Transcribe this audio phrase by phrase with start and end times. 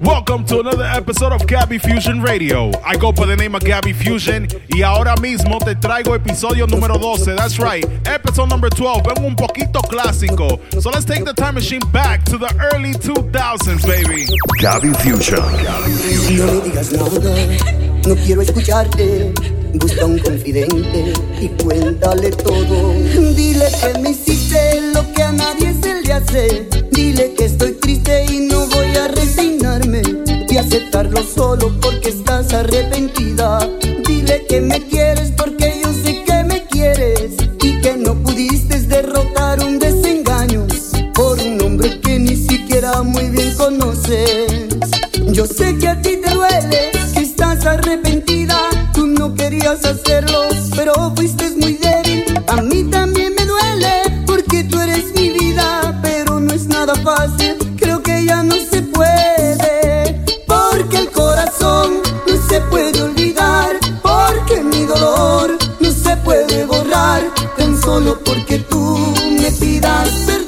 [0.00, 2.70] Welcome to another episode of Gabby Fusion Radio.
[2.84, 6.98] I go by the name of Gabby Fusion y ahora mismo te traigo episodio número
[6.98, 7.34] 12.
[7.34, 9.02] That's right, episode number 12.
[9.02, 10.60] Vengo un poquito clásico.
[10.80, 14.26] So let's take the time machine back to the early 2000s, baby.
[14.60, 15.40] Gabby Fusion.
[15.64, 16.46] Gabby Fusion.
[16.46, 19.32] No me digas nada, no quiero escucharte.
[19.74, 22.92] Busca un confidente y cuéntale todo.
[23.34, 26.68] Dile que me hiciste lo que a nadie se le hace.
[26.92, 30.02] Dile que estoy triste y no voy a resignarme
[30.48, 33.58] y aceptarlo solo porque estás arrepentida.
[34.06, 39.60] Dile que me quieres porque yo sé que me quieres y que no pudiste derrotar
[39.60, 40.66] un desengaño
[41.14, 44.66] por un hombre que ni siquiera muy bien conoces.
[45.32, 48.58] Yo sé que a ti te duele, que estás arrepentida,
[48.94, 50.40] tú no querías hacerlo,
[50.74, 51.57] pero fuiste
[67.98, 68.96] solo porque tú
[69.40, 70.47] me pidas perdóname,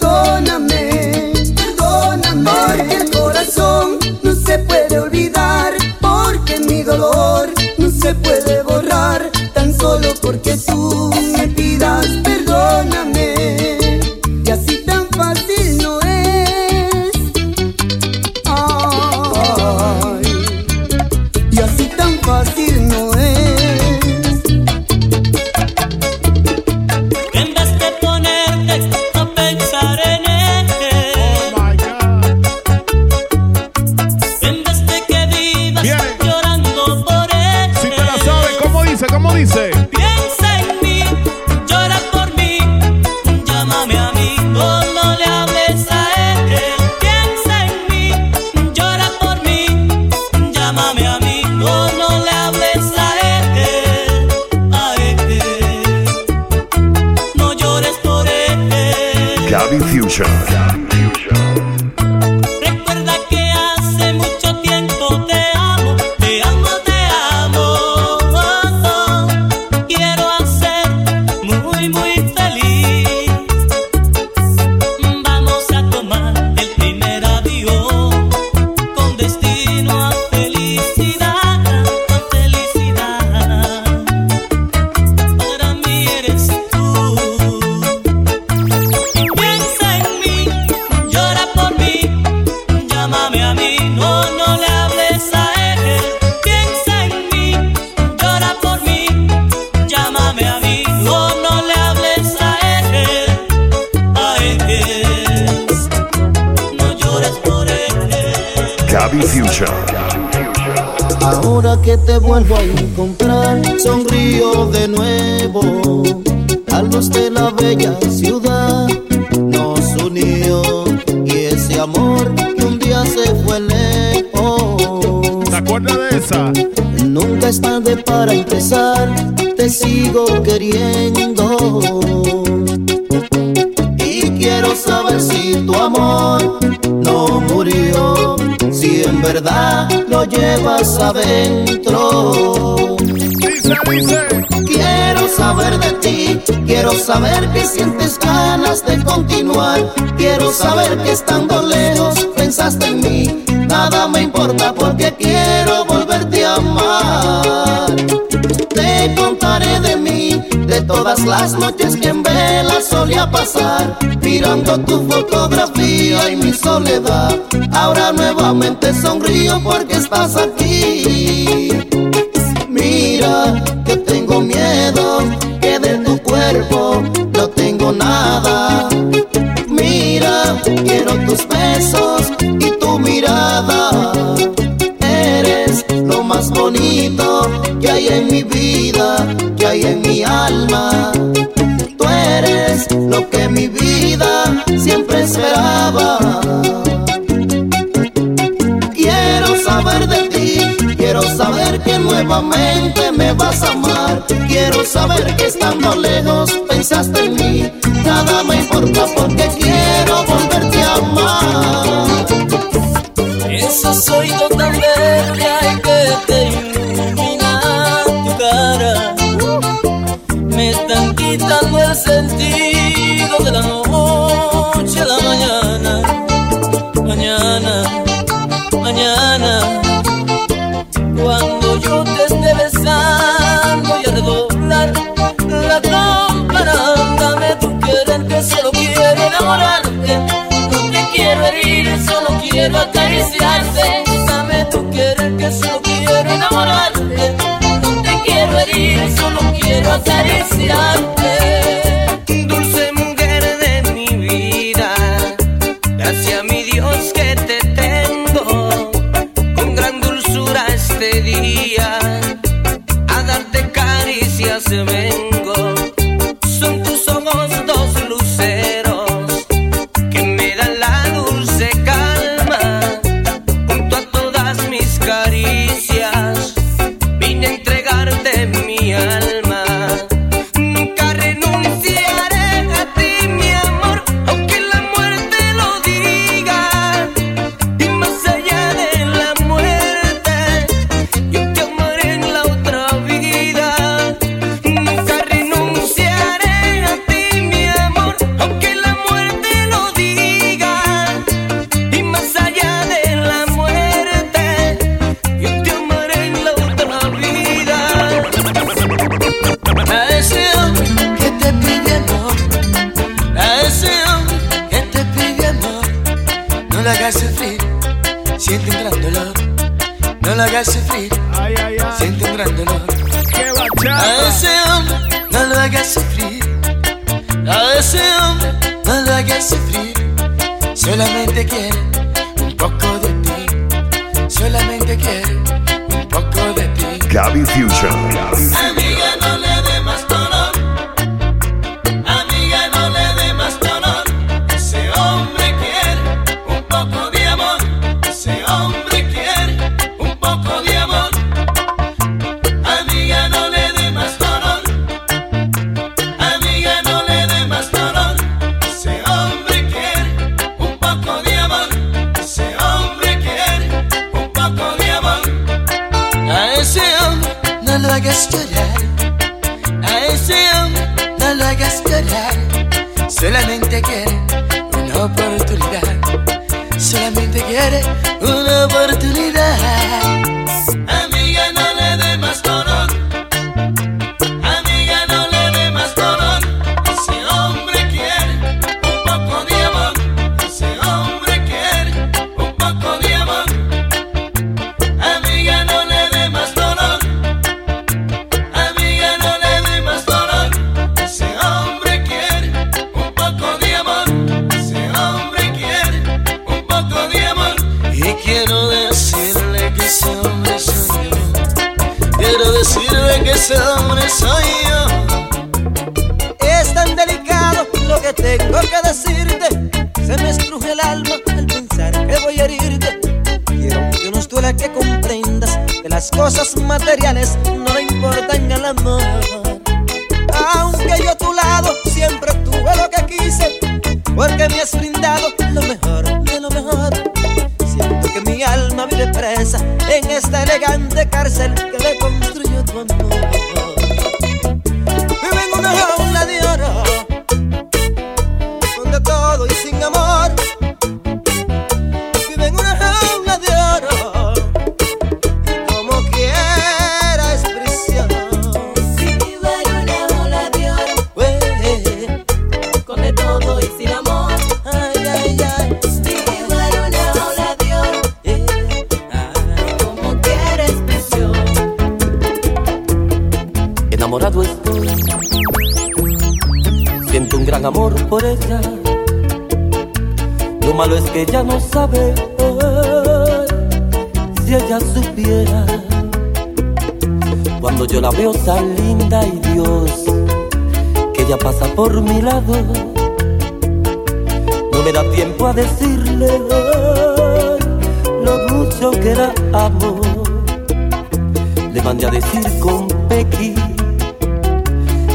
[147.13, 149.81] saber que sientes ganas de continuar.
[150.17, 153.45] Quiero saber que estando lejos pensaste en mí.
[153.67, 157.97] Nada me importa porque quiero volverte a amar.
[158.77, 165.03] Te contaré de mí, de todas las noches que en vela solía pasar, mirando tu
[165.11, 167.37] fotografía y mi soledad.
[167.73, 171.73] Ahora nuevamente sonrío porque estás aquí.
[172.69, 175.25] Mira que tengo miedo,
[176.53, 178.89] no tengo nada.
[179.69, 184.49] Mira, quiero tus besos y tu mirada.
[185.01, 187.49] Eres lo más bonito
[187.81, 189.27] que hay en mi vida,
[189.57, 191.13] que hay en mi alma.
[191.97, 196.19] Tú eres lo que mi vida siempre esperaba.
[201.71, 204.25] Saber que nuevamente me vas a amar.
[204.49, 207.73] Quiero saber que estando lejos pensaste en mí.
[208.05, 212.27] Nada me importa porque quiero volverte a amar.
[213.49, 214.50] Esos oídos tan
[245.59, 247.35] yo quiero enamorarte,
[247.83, 251.20] no te quiero herir, solo quiero acariciarte.
[488.11, 488.33] la veo
[488.77, 490.05] linda y Dios,
[491.15, 492.55] que ella pasa por mi lado.
[494.73, 496.41] No me da tiempo a decirle
[498.25, 500.01] lo mucho que la amo.
[501.73, 503.55] Le mandé a decir con Becky,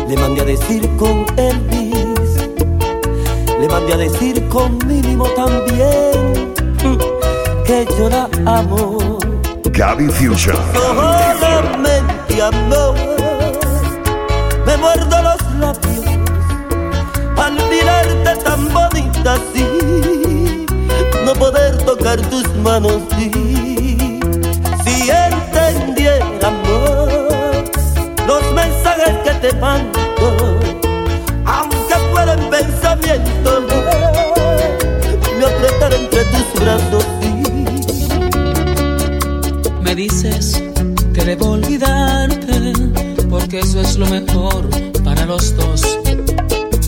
[0.07, 2.49] le mandé a decir con Elvis,
[3.59, 6.53] le mandé a decir con Mínimo también
[7.65, 8.97] que yo la amo.
[9.71, 10.57] Gaby Future
[12.41, 12.95] amor.
[14.65, 16.05] Me muerdo los labios
[17.37, 20.65] al mirarte tan bonita así,
[21.23, 23.31] no poder tocar tus manos sí.
[24.83, 27.65] Si entendiera amor
[28.27, 29.99] los mensajes que te mando,
[31.45, 33.63] aunque fueran pensamientos,
[35.37, 37.43] me apretar entre tus brazos sí.
[39.81, 40.63] Me dices
[41.25, 42.73] debo olvidarte,
[43.29, 44.69] porque eso es lo mejor
[45.03, 45.97] para los dos.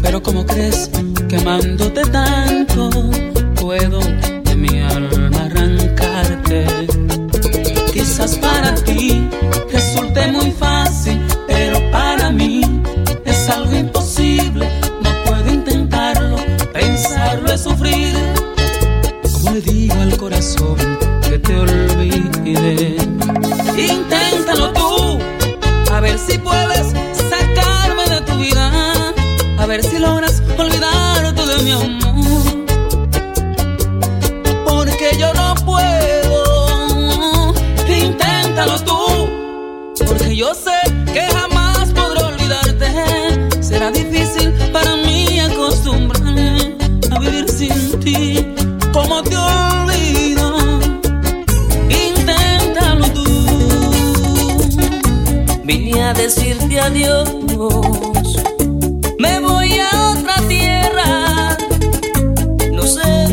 [0.02, 0.90] Pero como crees
[1.28, 2.90] que amándote tanto,
[3.60, 4.00] puedo
[55.68, 57.30] vine a decirte adiós.
[59.20, 61.58] Me voy a otra tierra,
[62.72, 63.27] no sé.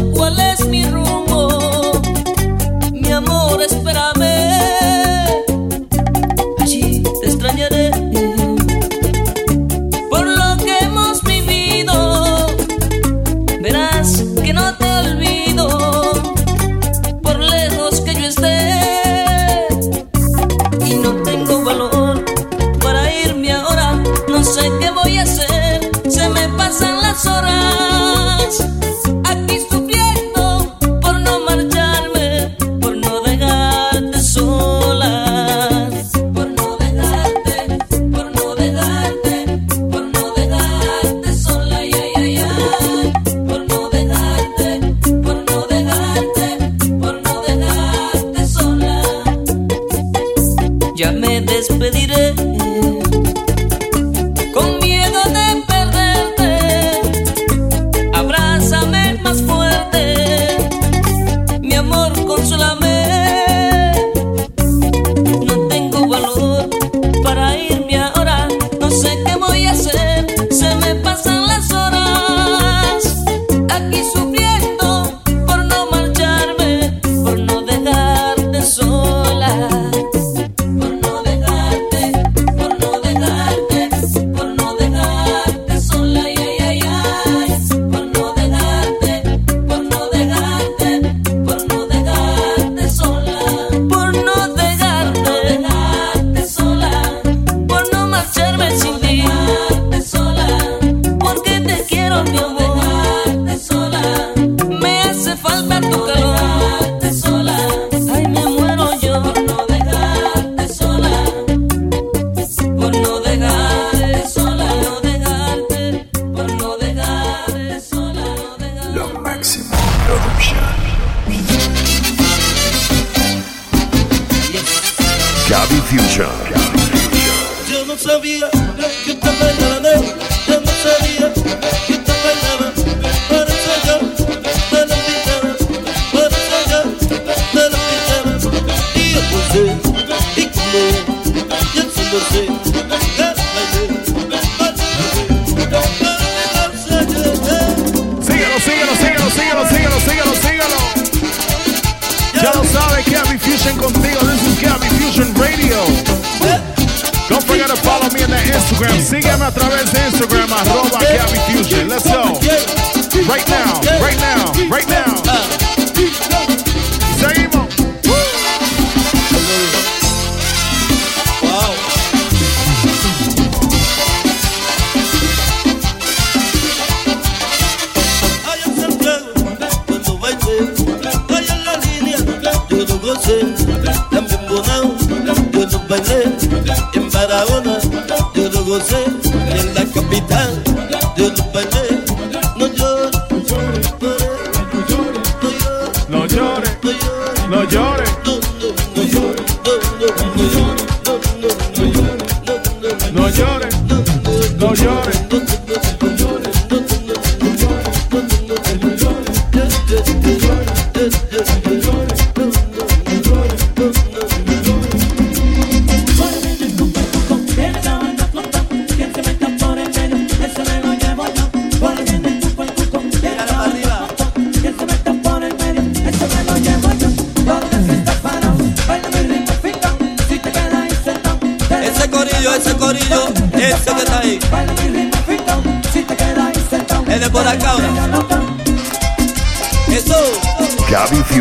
[241.34, 241.40] Que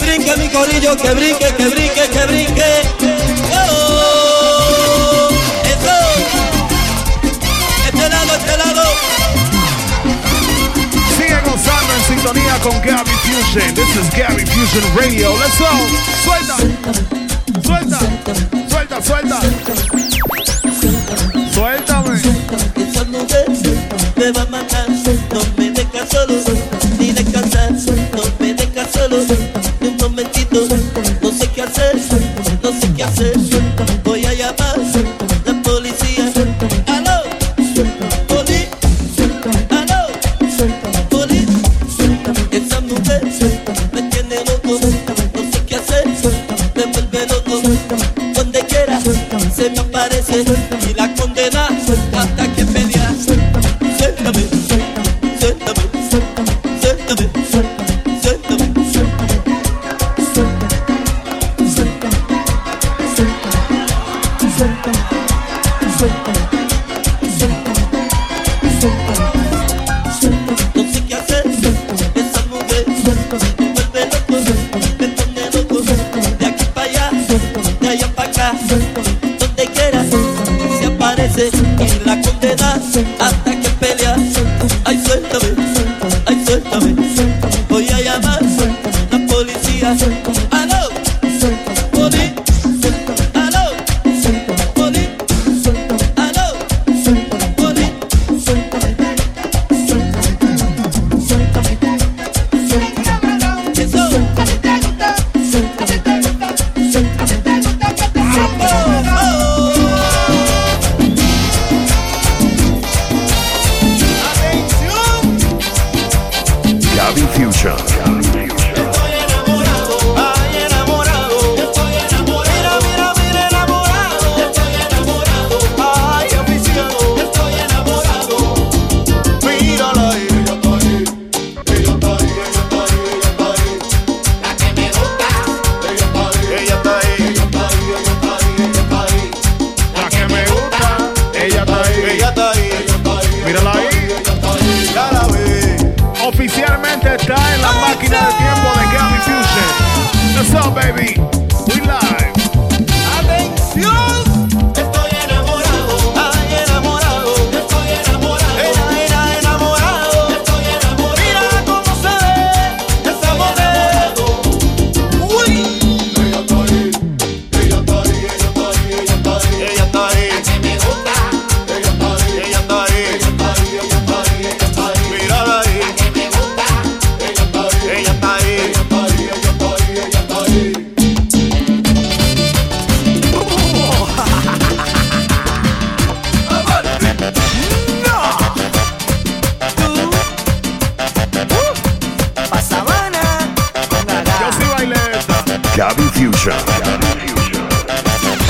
[0.00, 2.82] brinque mi corillo, que brinque, que brinque, que brinque.
[3.54, 5.30] Oh,
[5.64, 5.96] eso.
[7.86, 8.82] Este lado, este lado.
[11.16, 13.74] Sigue gozando en sintonía con Gary Fusion.
[13.74, 15.34] This is Gary Fusion Radio.
[15.38, 15.70] Let's go.
[16.22, 16.58] Suelta.
[17.64, 17.98] Suelta.
[18.68, 19.40] Suelta, suelta.
[21.50, 21.54] Suéltame.
[21.54, 21.88] Suéltame.
[21.88, 22.12] Suéltame.
[22.12, 22.20] Suéltame.
[22.92, 23.24] Suéltame.
[24.14, 24.62] Suéltame.
[25.02, 25.57] Suéltame.
[26.10, 26.77] solution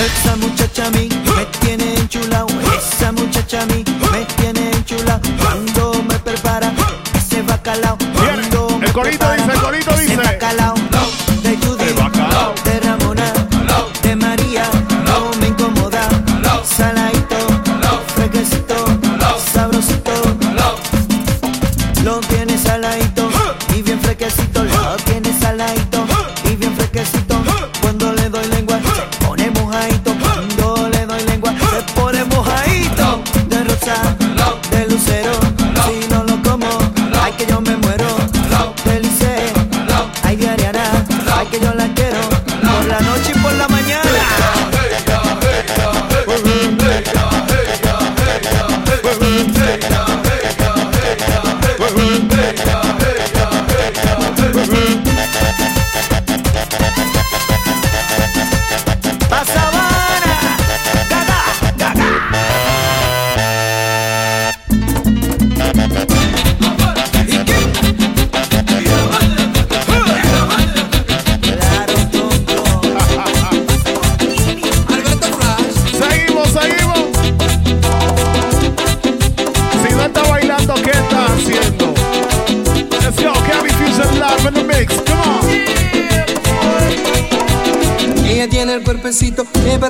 [0.07, 5.21] Esa muchacha a mí me tiene enchulado, esa muchacha a mí me tiene enchulado.
[5.41, 6.73] Cuando me prepara
[7.15, 9.38] ese bacalao, cuando me prepara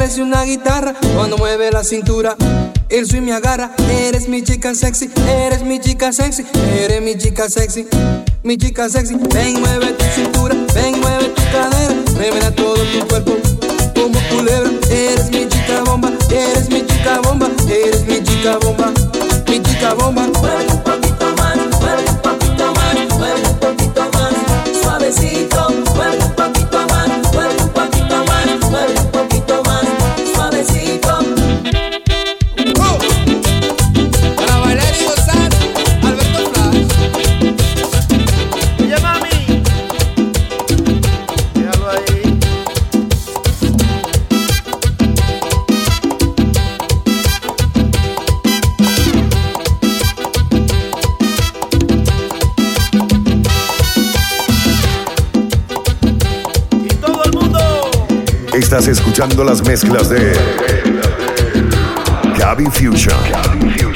[0.09, 2.35] parece una guitarra cuando mueve la cintura.
[2.88, 6.47] El swing me agarra, eres mi chica sexy, eres mi chica sexy,
[6.81, 7.87] eres mi chica sexy,
[8.42, 9.16] mi chica sexy.
[9.35, 13.37] Ven, mueve tu cintura, ven, mueve tu cadera, revela todo tu cuerpo
[13.94, 14.71] como culebra.
[14.90, 18.90] Eres mi chica bomba, eres mi chica bomba, eres mi chica bomba,
[19.47, 20.78] mi chica bomba.
[59.18, 60.33] escuchando las mezclas de
[62.38, 63.88] Gaby Fusion.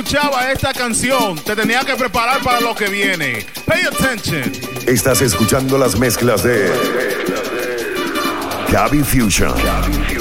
[0.00, 3.44] escuchabas esta canción, te tenía que preparar para lo que viene.
[3.66, 4.50] Pay attention.
[4.86, 6.72] Estás escuchando las mezclas de
[8.70, 10.19] Gaby Fusion.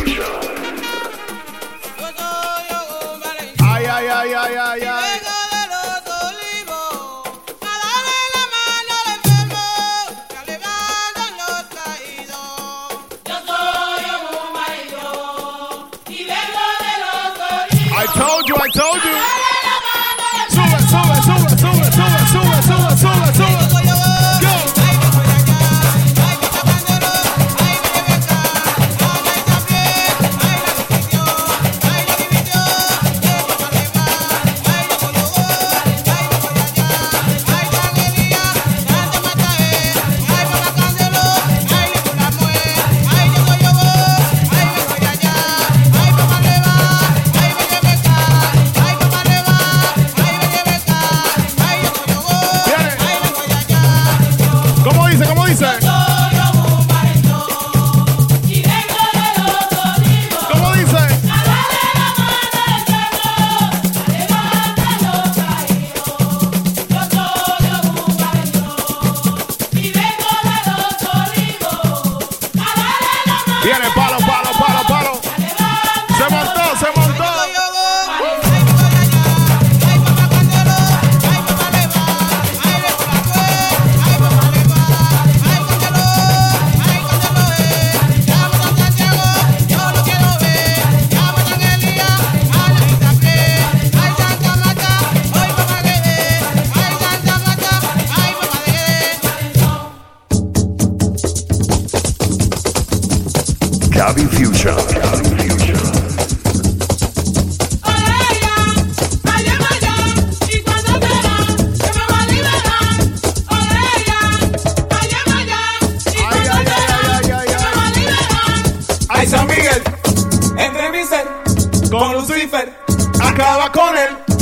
[123.79, 124.38] con él.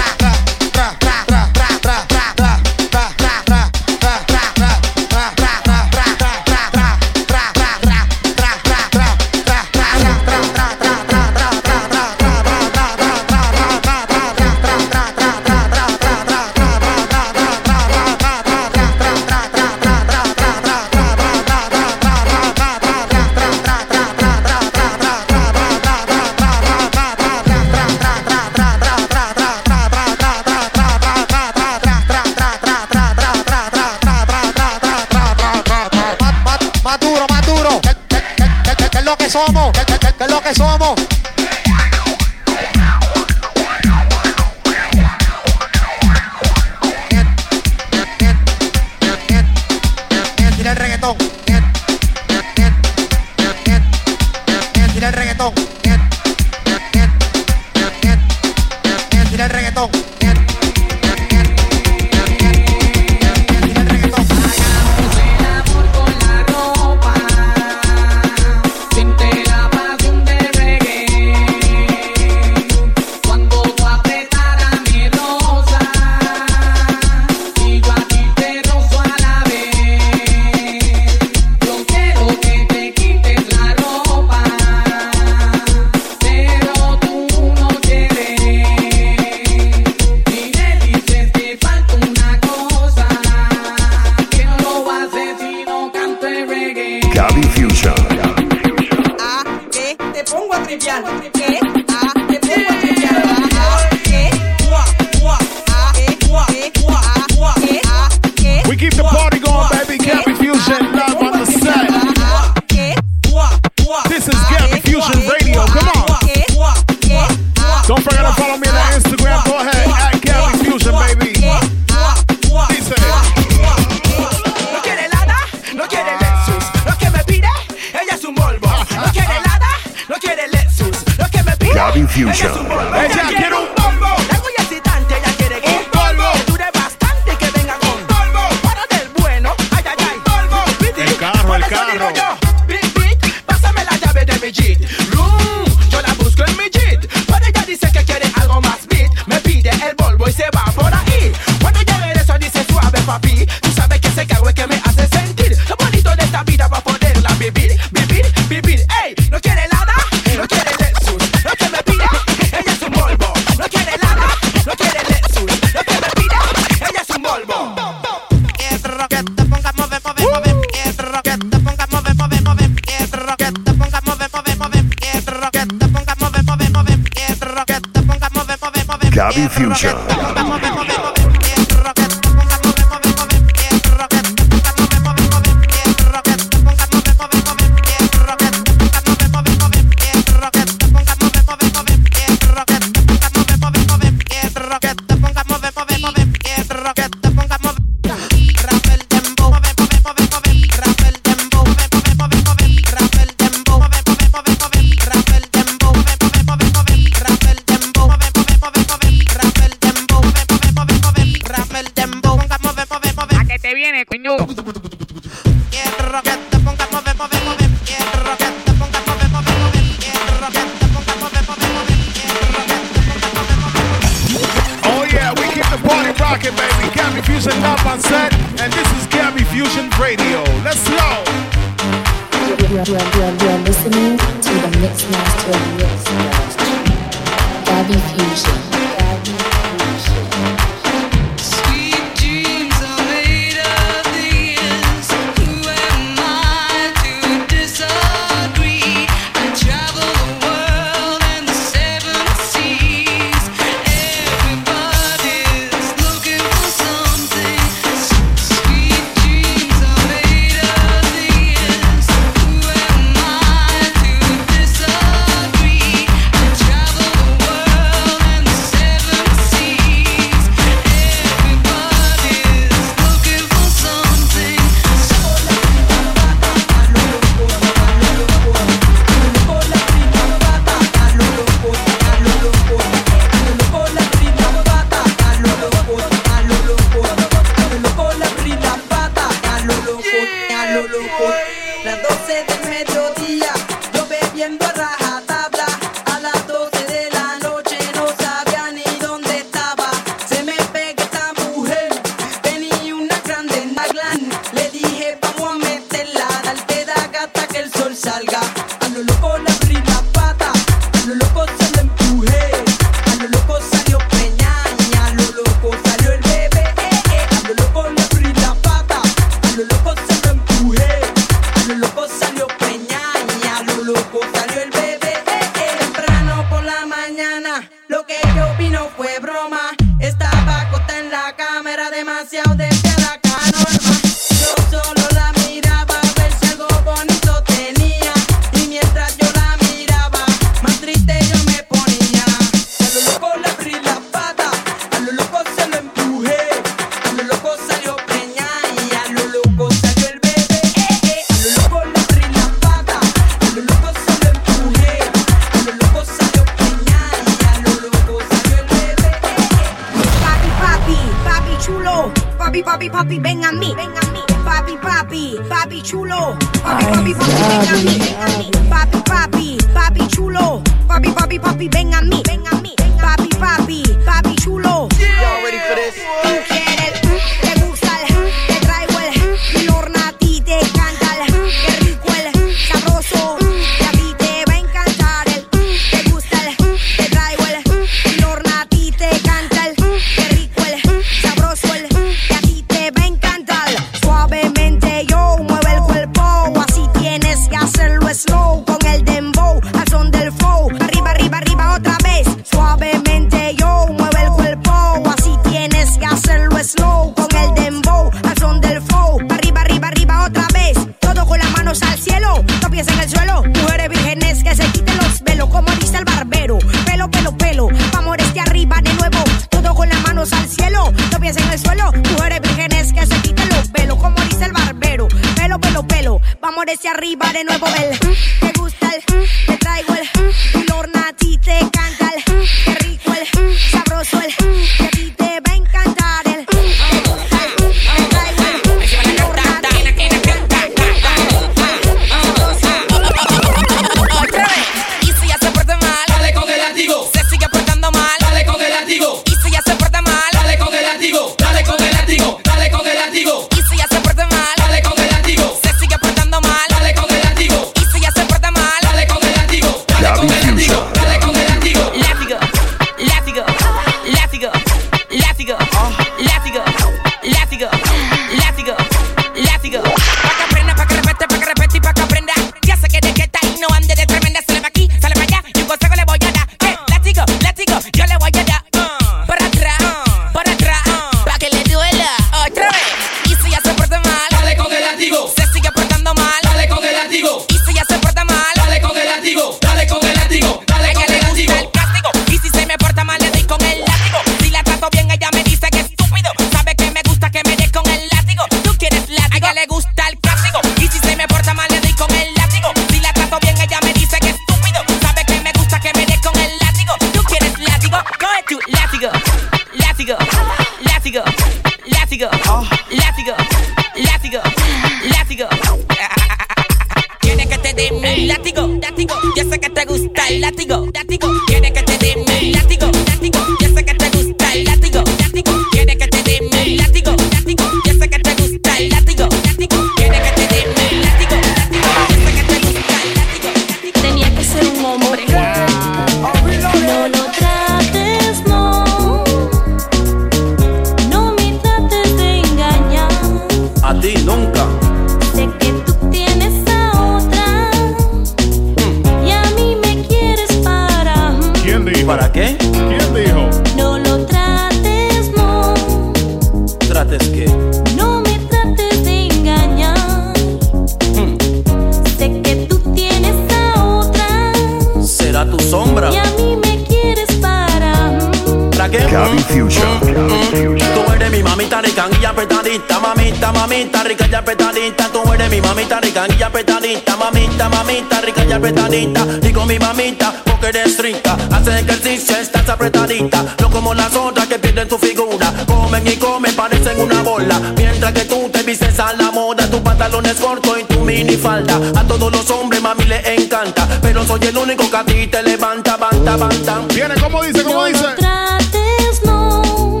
[572.38, 575.08] Apretadita, mamita, mamita rica y apretadita.
[575.08, 579.24] Tú eres mi mamita rica y apretadita, mamita, mamita rica y apretadita.
[579.40, 583.44] Digo mi mamita porque eres rica, haces ejercicio, estás apretadita.
[583.60, 587.60] No como las otras que pierden tu figura, comen y comen, parecen una bola.
[587.76, 591.36] Mientras que tú te vistes a la moda, tu pantalón es corto y tu mini
[591.36, 591.80] falda.
[591.96, 595.42] A todos los hombres mami le encanta, pero soy el único que a ti te
[595.42, 596.82] levanta, banta, banta.
[596.94, 597.64] Viene, ¿cómo dice?
[597.64, 598.04] ¿Cómo dice?
[598.16, 600.00] trates, no,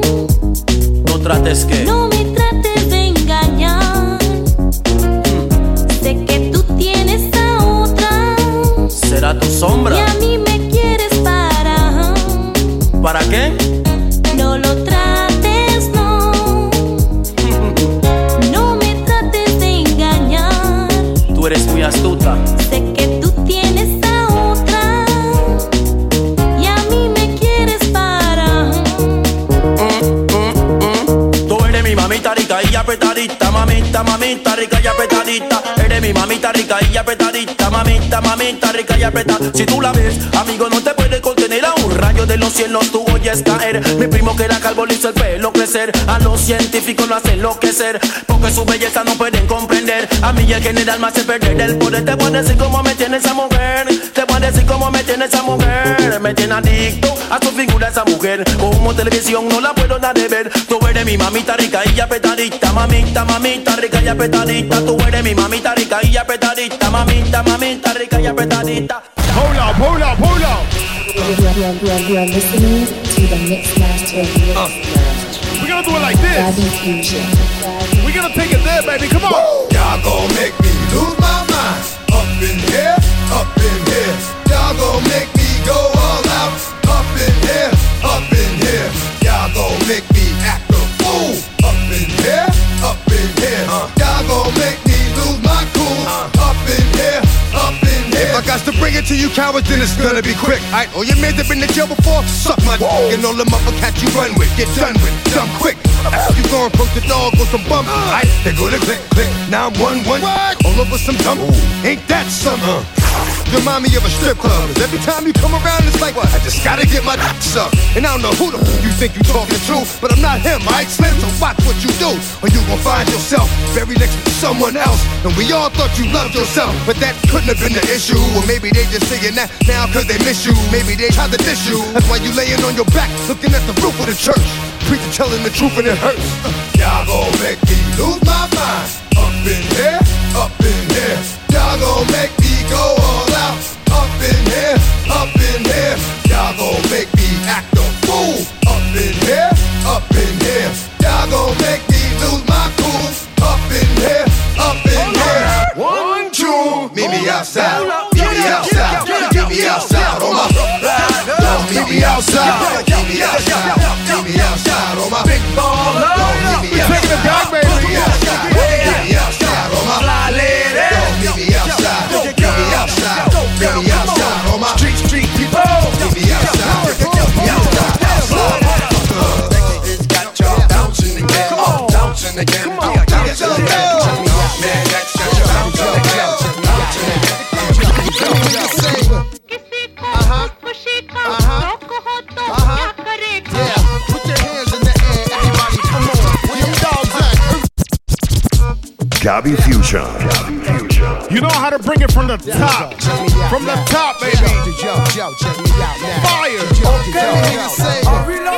[1.04, 1.84] No trates que.
[1.84, 2.17] no me
[9.60, 12.14] Y a mí me quieres para.
[13.02, 13.67] ¿Para qué?
[33.92, 35.62] Mamita, rica y apretadita.
[35.76, 39.56] Eres mi mamita rica y apretadita, mamita, mamita rica y apretadita.
[39.56, 42.90] Si tú la ves, amigo, no te puedes contener a un rayo de los cielos,
[42.90, 43.80] tú oyes caer.
[43.96, 45.92] Mi primo que era calvo hizo el pelo crecer.
[46.06, 50.08] A los científicos lo hace enloquecer, porque su belleza no pueden comprender.
[50.22, 52.04] A mí el general me hace perder el poder.
[52.04, 53.86] Te voy a decir cómo me tiene esa mujer.
[54.12, 56.20] Te voy a decir cómo me tiene esa mujer.
[56.20, 58.44] Me tiene adicto a su figura esa mujer.
[58.58, 60.50] Como televisión no la puedo dar de ver.
[60.68, 64.80] Tú eres mi mamita rica y apretadita, mamita, mamita rica y apretadita.
[64.84, 69.02] Tú eres mi mamita rica y apretadita, mamita, mamita rica y apretadita.
[71.58, 73.36] You are, you are, you are, listening to the
[75.60, 76.54] We're gonna do it like this.
[78.04, 79.08] We're gonna take it there, baby.
[79.08, 79.32] Come on.
[79.72, 81.82] Y'all gon' make me lose my mind.
[82.14, 82.94] Up in here,
[83.32, 84.18] up in here.
[84.46, 85.37] Y'all gon' make
[98.98, 100.58] it to you cowards, then it's gonna be quick.
[100.74, 102.90] Alright, all oh, your men have been to jail before, suck my dick.
[103.14, 105.78] And all the motherfuckers you run with, get done with, dumb quick.
[106.34, 107.86] You gon' approach the dog with some bump.
[107.86, 109.30] Alright, they go to click, click.
[109.50, 110.22] Now I'm one, one.
[110.66, 111.40] All over some dump.
[111.86, 112.26] Ain't that?
[113.48, 114.68] You remind me of a strip club.
[114.68, 116.28] 'cause every time you come around, it's like, what?
[116.34, 117.76] I just gotta get my dick sucked.
[117.96, 120.40] And I don't know who the f- you think you talking to, but I'm not
[120.40, 120.88] him, alright?
[120.88, 124.76] Slim, so watch what you do, or you gon' find yourself very next to someone
[124.76, 125.00] else.
[125.24, 128.20] And we all thought you loved yourself, but that couldn't have been the issue.
[128.36, 130.56] Or maybe they just saying that now cause they miss you.
[130.72, 131.80] Maybe they tried to diss you.
[131.92, 134.48] That's why you laying on your back, looking at the roof of the church.
[134.88, 136.24] Preacher telling the truth and it hurts.
[136.44, 138.88] Uh, y'all gon' make me lose my mind.
[139.20, 140.00] Up in here,
[140.32, 141.20] up in here.
[141.52, 143.60] Y'all gon' make me go all out.
[143.92, 144.76] Up in here,
[145.12, 145.96] up in here.
[146.32, 148.40] Y'all gon' make me act a fool.
[148.64, 149.52] Up in here,
[149.84, 150.72] up in here.
[151.04, 153.08] Y'all gon' make me lose my cool.
[153.44, 154.24] Up in here,
[154.56, 155.76] up in here.
[155.76, 158.07] One, two, meet me outside.
[159.48, 160.22] Meet me outside.
[160.22, 160.44] On my
[161.40, 162.84] Don't me outside.
[162.86, 163.80] Meet me outside.
[164.04, 166.04] Meet me outside on my big baller.
[166.04, 167.00] Don't meet me outside.
[167.00, 167.56] Taking it back, baby.
[167.56, 167.67] Meet me outside.
[199.38, 200.02] Gabby Fusion.
[201.30, 202.92] You know how to bring it from the top.
[203.48, 204.34] From the top, baby.
[206.26, 206.58] Fire.
[207.14, 208.57] Hey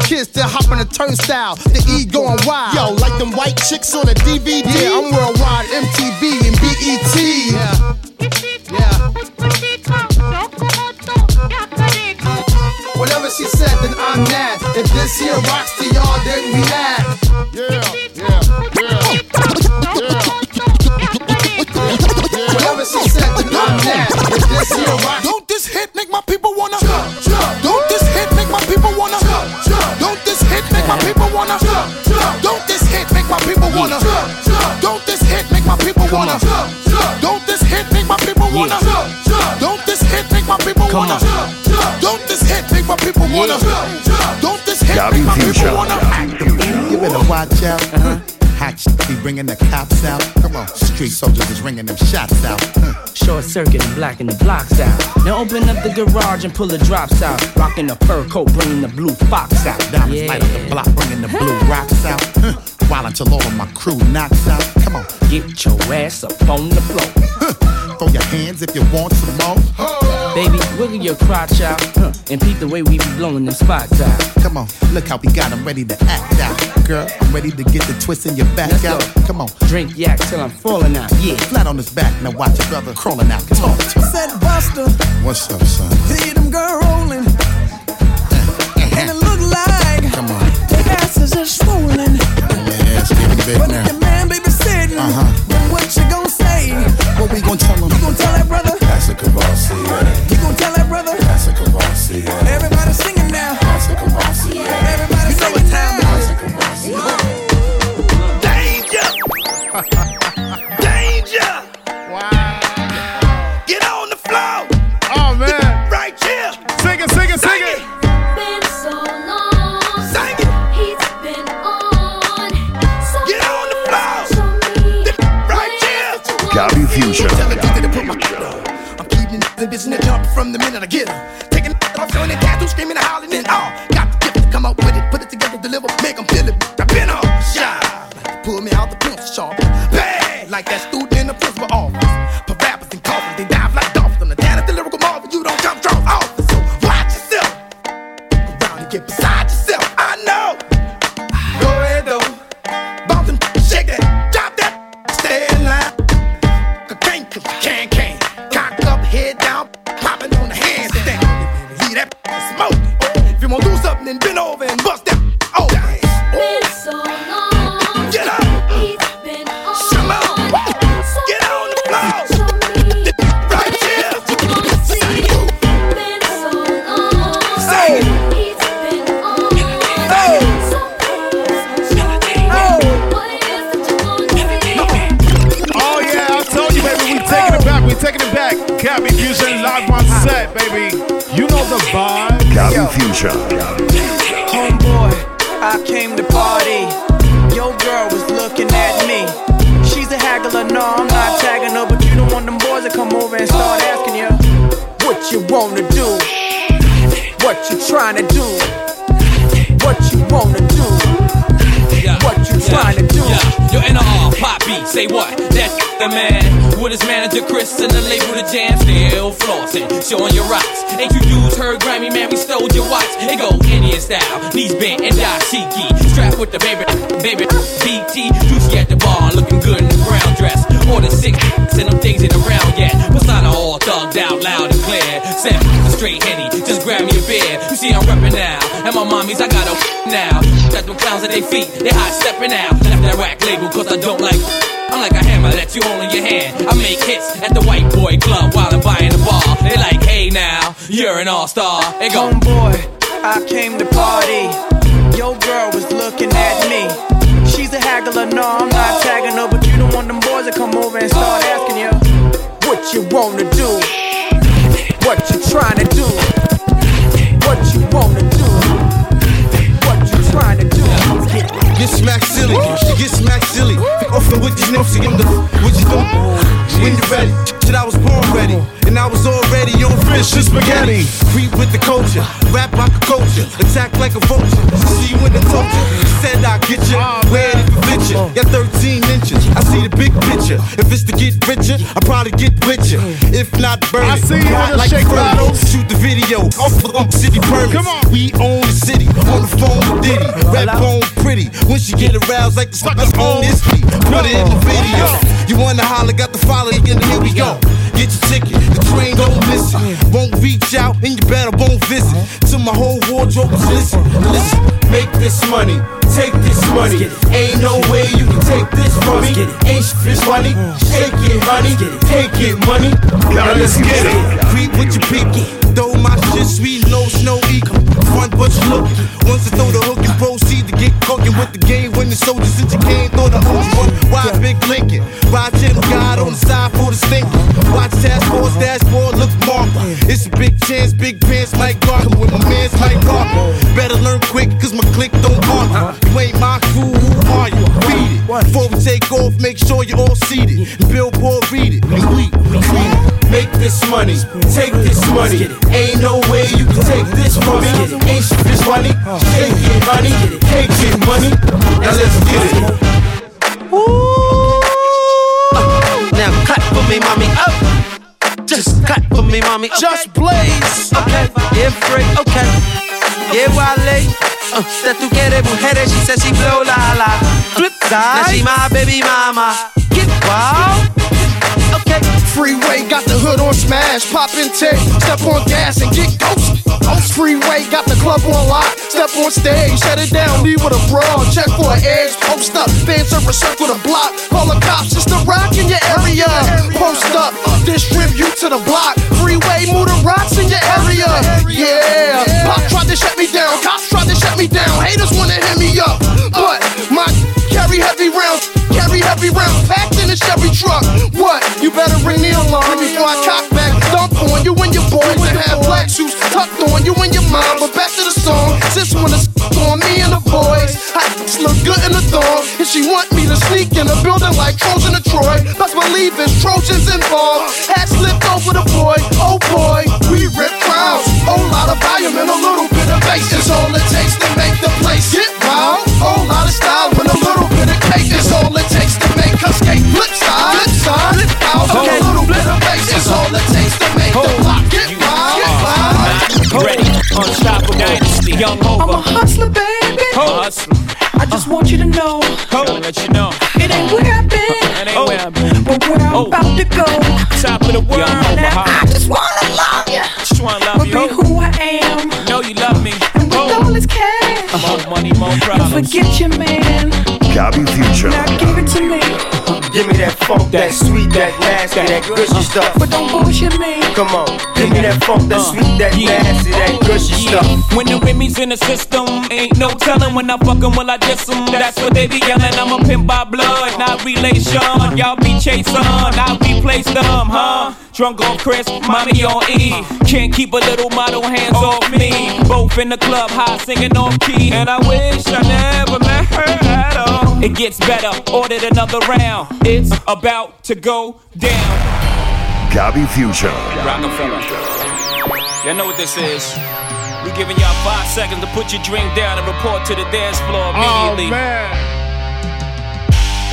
[0.00, 1.56] kids, they hop on a turnstile.
[1.56, 2.74] The E going wild.
[2.74, 4.64] Yo, like them white chicks on a DVD.
[4.64, 7.14] Yeah, I'm worldwide, MTV and BET.
[7.52, 7.96] Yeah.
[8.68, 9.08] Yeah.
[12.98, 14.58] Whatever she said, then I'm that.
[14.76, 17.04] If this here rocks to y'all, then we that.
[17.54, 17.78] Yeah.
[22.54, 24.08] Whatever she said, then I'm that.
[25.22, 27.27] Don't this hit make my people wanna jump?
[30.62, 31.58] Hit make my people wanna?
[32.42, 33.98] Don't this hit make my people wanna?
[34.80, 36.38] Don't this hit make my people wanna?
[37.20, 38.78] Don't this hit make my people wanna?
[39.60, 41.18] Don't this hit make my people wanna?
[42.00, 43.58] Don't this hit make my people wanna?
[44.40, 45.74] Don't this hit Gabby make my people Fusion.
[45.74, 46.90] wanna?
[46.90, 48.37] You better watch out.
[48.58, 48.74] Hot
[49.06, 50.20] be bringing the cops out.
[50.42, 52.60] Come on, street soldiers is ringing them shots out.
[52.76, 53.14] Hmm.
[53.14, 55.24] Short circuit and blacking the blocks out.
[55.24, 57.38] Now open up the garage and pull the drops out.
[57.56, 59.78] Rocking the fur coat, bringing the blue fox out.
[59.92, 62.20] Diamonds light up the block, bringing the blue rocks out.
[62.36, 62.54] Huh.
[62.88, 64.62] While until all of my crew knocks out.
[64.82, 67.06] Come on, Get your ass up on the floor.
[67.38, 67.87] Hmm.
[67.98, 69.56] Throw your hands if you want some more.
[70.34, 71.80] Baby, wiggle your crotch out.
[71.96, 72.12] Huh.
[72.30, 74.20] And peep the way we be blowing them spots out.
[74.42, 76.84] Come on, look how we got got 'em ready to act out.
[76.86, 79.00] Girl, I'm ready to get the twist in your back Let's out.
[79.14, 79.22] go.
[79.26, 81.10] Come on, Drink yak till I'm falling out.
[81.20, 81.36] Yeah.
[81.50, 82.12] flat on his back.
[82.22, 83.42] Now watch your brother crawling out.
[83.48, 84.08] Talk to him.
[84.12, 84.86] Said Buster,
[85.22, 85.90] What's up, son?
[86.08, 87.26] see them girl rolling.
[88.98, 92.16] And it look like Come on, their asses are swollen.
[92.16, 93.86] yeah, it's getting big But if now.
[93.90, 95.24] your man baby sitting, Uh-huh.
[95.48, 96.27] then what you gonna
[96.58, 96.72] say?
[97.18, 97.90] What we gonna tell him?
[97.90, 98.76] You gonna tell that brother?
[98.80, 99.76] That's a Courvoisier.
[99.76, 101.16] You gonna tell that brother?
[101.18, 102.30] That's a Courvoisier.
[102.46, 103.54] Everybody singing now.
[103.60, 104.66] That's a Courvoisier.
[104.66, 105.88] Everybody singing now.
[108.40, 109.06] Danger!
[109.82, 110.17] Danger!
[130.38, 131.47] From the minute I get her.
[226.38, 226.86] With the baby,
[227.18, 227.44] baby,
[227.82, 228.30] BT.
[228.46, 230.62] Juicy at the bar, looking good in the brown dress.
[230.86, 231.34] Order six,
[231.74, 232.94] send them things in around yet.
[233.10, 235.02] Persona all thugged out, loud and clear.
[235.34, 237.58] Seven, a straight henny, just grab me a beer.
[237.68, 239.74] You see I'm reppin' now, and my mommies, I got a
[240.14, 240.38] now.
[240.70, 242.78] Got them clowns at their feet, they hot stepping out.
[242.86, 244.38] Left that whack label, cause I don't like.
[244.94, 246.66] I'm like a hammer that you hold in your hand.
[246.70, 249.42] I make hits at the white boy club while I'm buying the bar.
[249.66, 251.82] They like, hey now, you're an all star.
[251.98, 252.78] They go, Homeboy,
[253.26, 254.78] I came to party.
[255.18, 256.82] Your girl was looking at me.
[257.46, 260.52] She's a haggler, no, I'm not tagging her, but you don't want them boys to
[260.52, 261.90] come over and start asking you
[262.66, 263.68] what you wanna do,
[265.06, 265.87] what you trying to
[271.98, 273.76] Get smacked silly, you get smacked silly.
[274.14, 275.26] Often with these niggas, you the
[275.66, 276.06] what you doing?
[276.78, 277.34] When you ready,
[277.66, 278.54] shit, I was born ready,
[278.86, 281.02] and I was already on fish and spaghetti.
[281.34, 282.22] Creep with the culture,
[282.54, 284.62] rap like a culture, attack like a vulture.
[284.94, 285.84] See you in the culture,
[286.22, 287.02] said I get you,
[287.34, 288.22] ready for picture.
[288.30, 290.62] Got 13 inches, I see the big picture.
[290.78, 293.02] If it's to get richer, I probably get richer.
[293.34, 294.14] If not, burn it.
[294.14, 295.66] I see you in the like shake furnace.
[295.66, 297.74] Shoot the video, off the city permits.
[297.74, 300.30] Come on, we own the city, on the phone with Diddy.
[300.54, 303.80] Rap on pretty, when she get aroused like the suckers on this beat.
[304.12, 305.08] Put it in the video.
[305.48, 307.56] You wanna holler, got the follow, and here we go.
[307.96, 308.60] get your ticket.
[308.76, 309.96] The train don't miss it.
[310.12, 312.12] Won't reach out and you better won't visit.
[312.44, 314.04] Till my whole wardrobe is listen.
[314.28, 314.60] Listen,
[314.92, 315.80] make this money.
[316.12, 317.08] Take this money.
[317.32, 319.32] Ain't no way you can take this from me.
[319.64, 320.52] Ain't this money.
[320.92, 321.72] Shake it, honey.
[322.12, 322.92] Take it, money.
[323.32, 324.20] Now let's get it.
[324.52, 325.67] Creep with your people.
[325.78, 327.78] Throw my shit sweet, no snow eco.
[328.10, 328.90] Front you look.
[329.30, 331.92] Once I throw the hook and proceed to get cooking with the game.
[331.94, 333.90] When the soldiers since you came, throw the OG one.
[334.10, 335.06] Why big Lincoln?
[335.30, 337.30] Ride channel guide on the side for the stinker.
[337.70, 339.70] Watch task force dashboard, look marker.
[340.10, 343.54] It's a big chance, big pants, Mike Gardner with my man's Mike Gardner.
[343.78, 345.94] Better learn quick, cause my click don't argue.
[346.10, 347.66] You ain't my crew, who are you?
[347.86, 348.26] Beat it.
[348.26, 350.66] Before we take off, make sure you're all seated.
[350.90, 351.86] Billboard read it.
[351.86, 353.30] We, we it.
[353.30, 354.16] Make this money,
[354.56, 355.67] take this money.
[355.70, 357.68] Ain't no way you can take this from me.
[358.08, 358.92] Ain't sh- this money,
[359.36, 360.12] take it money,
[360.48, 361.30] take it money.
[361.82, 362.64] Now let's get it.
[363.72, 364.60] Ooh.
[366.16, 367.28] Now clap for me, mommy.
[367.44, 367.54] Up.
[368.46, 369.68] Just clap for me, mommy.
[369.78, 370.92] Just blaze.
[370.92, 371.28] Okay.
[371.54, 372.06] Yeah, free.
[372.22, 372.48] Okay.
[373.32, 374.08] Yeah, Wale.
[374.50, 377.10] Uh, that tú quieres mujeres, she says she blow la la.
[377.54, 378.16] Flip side.
[378.16, 379.52] Now she my baby mama.
[379.92, 380.88] Get wild.
[381.74, 382.00] Okay.
[382.32, 386.62] Freeway got the hood on smash, pop and take, step on gas and get ghost.
[386.86, 390.72] Ghost Freeway got the club on lock, step on stage, shut it down, leave with
[390.72, 394.46] a brawl, check for an edge, post up, fans serve a circle the block, call
[394.46, 396.30] the cops, it's the rock in your area.
[396.78, 397.34] Post up,
[397.66, 401.10] distribute to the block, freeway, move the rocks in your area.
[401.50, 405.36] Yeah, pop tried to shut me down, cops tried to shut me down, haters wanna
[405.36, 405.98] hit me up,
[406.30, 406.62] but
[406.94, 407.08] my
[407.50, 408.46] carry heavy rounds,
[408.88, 410.82] carry heavy rounds, packed in a Chevy truck.
[411.20, 411.44] What?
[411.60, 415.20] You better ring the alarm before I cock back, dump on you and your boys
[415.28, 417.60] and have black shoes tucked on you and your mom.
[417.60, 419.28] But back to the song, sis wanna s-
[419.68, 420.72] on me and the boys.
[420.94, 421.04] I
[421.44, 424.56] look good in the thong, and she want me to sneak in the building like
[424.56, 425.36] Trojan to Troy.
[425.58, 427.52] Best believe it's Trojans involved.
[427.68, 431.04] Hat slipped over the boy, oh boy, we rip crowds.
[431.28, 434.28] Whole lot of volume and a little bit of bass is all it takes to
[434.38, 435.27] make the place get
[439.58, 439.84] skate.
[439.94, 441.66] Flip side, flip side, flip out.
[441.68, 441.98] Okay.
[441.98, 445.36] A little bit of bass is all it takes to make the block get wild.
[445.38, 446.64] Get wild.
[446.64, 450.06] Ready, unstoppable dynasty, young I'm a hustler, baby.
[450.16, 450.76] Hustler.
[451.20, 453.30] I just want you to know Gotta let you know.
[453.56, 454.38] it ain't where I've been,
[454.78, 455.64] That ain't where I've been.
[455.64, 456.86] but where I'm about to go.
[457.42, 458.06] Top of the world,
[458.38, 460.94] Now I just wanna love you, Just wanna love but you.
[460.94, 461.50] be who I
[461.82, 462.08] am.
[462.30, 462.92] Know you love me.
[463.14, 465.90] And with all this cash, More money, more don't problems.
[465.92, 466.90] forget your man.
[467.34, 468.10] Gabby Fusion.
[468.10, 469.02] Now give it to me,
[469.78, 472.74] Give me that funk, that sweet, that nasty, that gushy uh, stuff.
[472.82, 473.78] but don't bullshit me.
[473.94, 474.26] Come on,
[474.58, 477.46] give me that funk, that uh, sweet, that nasty, that gushy stuff.
[477.78, 480.96] When the Remy's in the system, ain't no telling when I fuck 'em, will I
[480.98, 481.46] diss 'em?
[481.46, 482.58] That's what they be yelling.
[482.58, 484.58] I'm a pimp by blood, not relation.
[484.98, 487.70] Y'all be chasing, I replace them, huh?
[487.98, 489.74] Drunk on Chris, mommy on E.
[490.06, 492.38] Can't keep a little model hands off me.
[492.46, 494.52] Both in the club, high singing off key.
[494.52, 497.42] And I wish I never met her at all.
[497.42, 499.48] It gets better, ordered another round.
[499.66, 502.70] It's about to go down.
[502.70, 503.50] Gabby Fusion.
[503.82, 504.46] Rockefeller.
[505.66, 506.54] Y'all know what this is.
[507.26, 510.38] We giving y'all five seconds to put your drink down and report to the dance
[510.46, 511.34] floor oh, immediately.
[511.34, 511.66] man.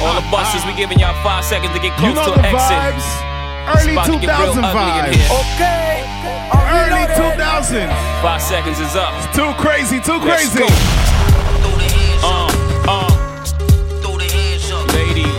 [0.05, 2.45] All the buses, we giving y'all five seconds to get close You know to the
[2.45, 2.77] exit.
[3.01, 3.34] vibes.
[3.67, 5.15] It's Early about to get real 2000 vibes.
[5.15, 5.29] here.
[5.41, 6.05] Okay.
[6.53, 8.21] Early 2000s.
[8.21, 9.13] Five seconds is up.
[9.33, 10.59] Too crazy, too Let's crazy.
[10.59, 10.67] go.
[12.23, 12.49] Uh,
[12.87, 13.09] uh.
[14.93, 15.35] Ladies.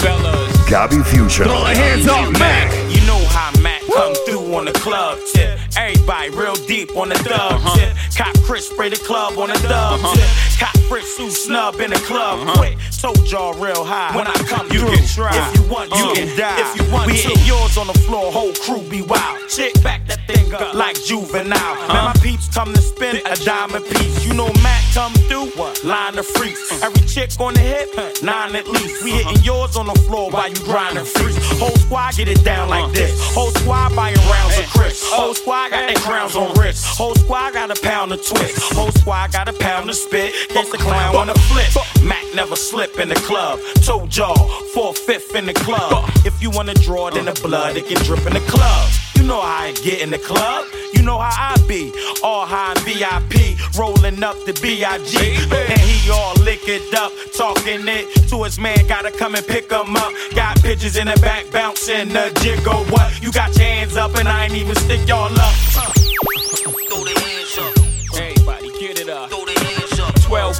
[0.00, 0.68] Fellas.
[0.68, 1.44] Gabby Fusion.
[1.46, 2.72] Throw the hands up, Mac.
[2.92, 5.58] You know how Mac come through on the club tip.
[5.76, 7.94] Everybody real deep on the dub tip.
[8.16, 10.14] Cop Chris spray the club on the dub uh-huh.
[10.14, 10.58] tip.
[10.60, 12.54] Cop Fritz Sue snub in the club uh-huh.
[12.56, 12.78] quick.
[13.00, 14.16] Told y'all real high.
[14.16, 15.32] When I come you through, can try.
[15.34, 16.60] If you want, you Uh, can die.
[16.60, 17.28] if you want we to.
[17.28, 19.48] hit yours on the floor, whole crew be wild.
[19.48, 21.52] Chick back that thing up like juvenile.
[21.58, 21.92] Uh-huh.
[21.92, 24.24] Man, my peeps come to spin a diamond piece.
[24.24, 25.50] You know Mac come through,
[25.84, 26.82] line the freaks.
[26.82, 27.88] Every chick on the hip,
[28.22, 29.04] nine at least.
[29.04, 31.36] We hitting yours on the floor while you grinding freaks.
[31.58, 33.12] Whole squad get it down like this.
[33.34, 35.02] Whole squad buying rounds of Chris.
[35.12, 36.86] Whole uh, squad got their crowns on wrist.
[36.86, 38.72] Whole squad got a pound of twist.
[38.74, 40.32] Whole squad got a pound of spit.
[40.50, 41.70] Guess the clown wanna flip.
[42.04, 43.58] Mac never slip in the club.
[43.84, 46.10] Told y'all, four fifth in the club.
[46.24, 48.90] If you wanna draw it in the blood, it can drip in the club.
[49.16, 50.66] You know how I get in the club.
[50.92, 51.92] You know how I be.
[52.22, 55.16] All high VIP, rolling up the B.I.G.
[55.16, 58.86] And he all liquored up, talking it to his man.
[58.86, 60.12] Gotta come and pick him up.
[60.34, 62.84] Got pictures in the back, bouncing the jiggle.
[62.92, 63.22] What?
[63.22, 65.54] You got your hands up, and I ain't even stick y'all up.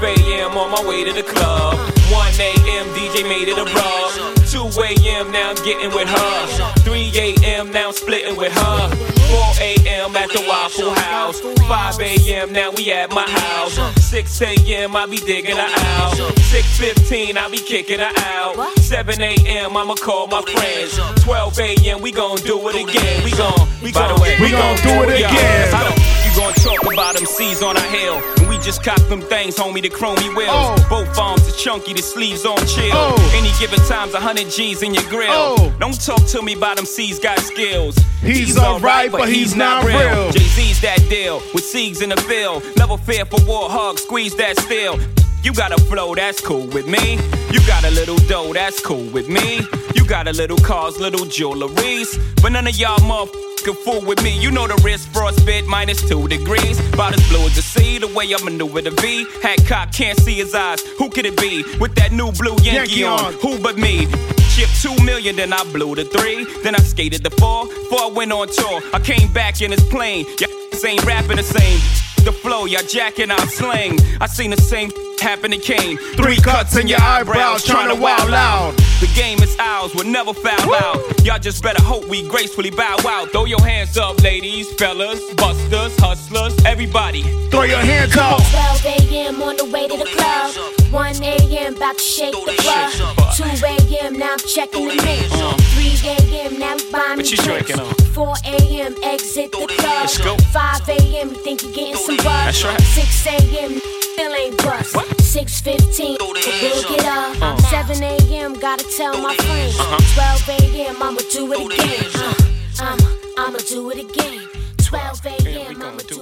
[0.04, 0.56] a.m.
[0.56, 1.78] on my way to the club.
[2.12, 2.86] 1 a.m.
[2.94, 4.36] DJ made it a rub.
[4.46, 5.32] 2 a.m.
[5.32, 6.72] now I'm getting with her.
[6.80, 7.72] 3 a.m.
[7.72, 8.88] now I'm splitting with her.
[9.34, 10.14] 4 a.m.
[10.16, 11.40] at the Waffle House.
[11.40, 12.52] 5 a.m.
[12.52, 13.78] now we at my house.
[14.02, 14.94] 6 a.m.
[14.94, 16.14] I be digging her out.
[16.14, 18.78] 6:15 I be kicking her out.
[18.78, 19.76] 7 a.m.
[19.76, 20.98] I'ma call my friends.
[21.22, 22.00] 12 a.m.
[22.00, 23.24] we gon' do it again.
[23.24, 26.03] We gon' we By the gon' way, we gon' do it again.
[26.44, 28.20] Gon' talk about them C's on our hill.
[28.36, 30.50] And we just cop them things, homie, the chromey wheels.
[30.52, 30.86] Oh.
[30.90, 32.92] Both arms are chunky, the sleeves on chill.
[32.92, 33.32] Oh.
[33.34, 35.30] Any given time's a hundred G's in your grill.
[35.32, 35.74] Oh.
[35.80, 37.96] Don't talk to me about them C's got skills.
[38.20, 40.30] He's alright, but he's not real.
[40.32, 42.62] Jay-Z's that deal with C's in the bill.
[42.76, 44.98] Never fear for war, hug, squeeze that steel.
[45.44, 47.16] You got a flow, that's cool with me.
[47.52, 49.60] You got a little dough, that's cool with me.
[49.94, 52.18] You got a little cars, little jewelries.
[52.40, 54.40] But none of y'all motherfucking fool with me.
[54.40, 56.80] You know the wrist frostbit minus two degrees.
[56.94, 59.26] About as blue as the sea, the way I maneuver the V.
[59.42, 60.80] Hat cock, can't see his eyes.
[60.96, 61.62] Who could it be?
[61.78, 63.20] With that new blue Yankee, Yankee on.
[63.26, 63.32] on.
[63.34, 64.06] Who but me?
[64.54, 66.46] Chip two million, then I blew the three.
[66.62, 67.66] Then I skated the four.
[67.90, 70.24] four I went on tour, I came back in his plane.
[70.40, 70.50] Y'all
[70.86, 72.13] ain't rapping the same.
[72.24, 73.98] The flow, y'all jacking out slang.
[74.20, 75.98] I seen the same happen to Kane.
[76.16, 78.74] Three cuts in your eyebrows, trying to wild out.
[79.00, 80.98] The game is ours, we'll never foul out.
[81.24, 83.30] Y'all just better hope we gracefully bow out.
[83.32, 87.22] Throw your hands up, ladies, fellas, busters, hustlers, everybody.
[87.50, 88.40] Throw your hands up.
[88.82, 89.42] 12 a.m.
[89.42, 90.54] on the way to the club.
[90.92, 91.74] 1 a.m.
[91.76, 92.92] about to shake the club.
[93.36, 94.14] 2 a.m.
[94.18, 96.00] now I'm checking the mix.
[96.00, 96.58] 3 a.m.
[96.58, 97.66] now I'm buying What me you drinks.
[97.72, 97.94] drinking on?
[98.14, 98.94] 4 a.m.
[99.02, 100.40] exit the club.
[100.52, 101.28] 5 a.m.
[101.30, 102.80] you think you're getting some that's right.
[102.80, 103.80] 6 a.m.
[104.14, 104.94] Still ain't bust.
[104.94, 107.42] 6:15, we'll get up.
[107.42, 107.56] Uh.
[107.56, 108.54] 7 a.m.
[108.54, 109.76] Gotta tell my friends.
[109.78, 110.44] Uh-huh.
[110.46, 111.02] 12 a.m.
[111.02, 112.10] I'ma do it again.
[112.14, 112.34] Uh,
[112.80, 113.08] I'ma,
[113.38, 114.48] I'ma do it again.
[114.78, 115.82] 12 a.m.
[115.82, 116.13] I'ma do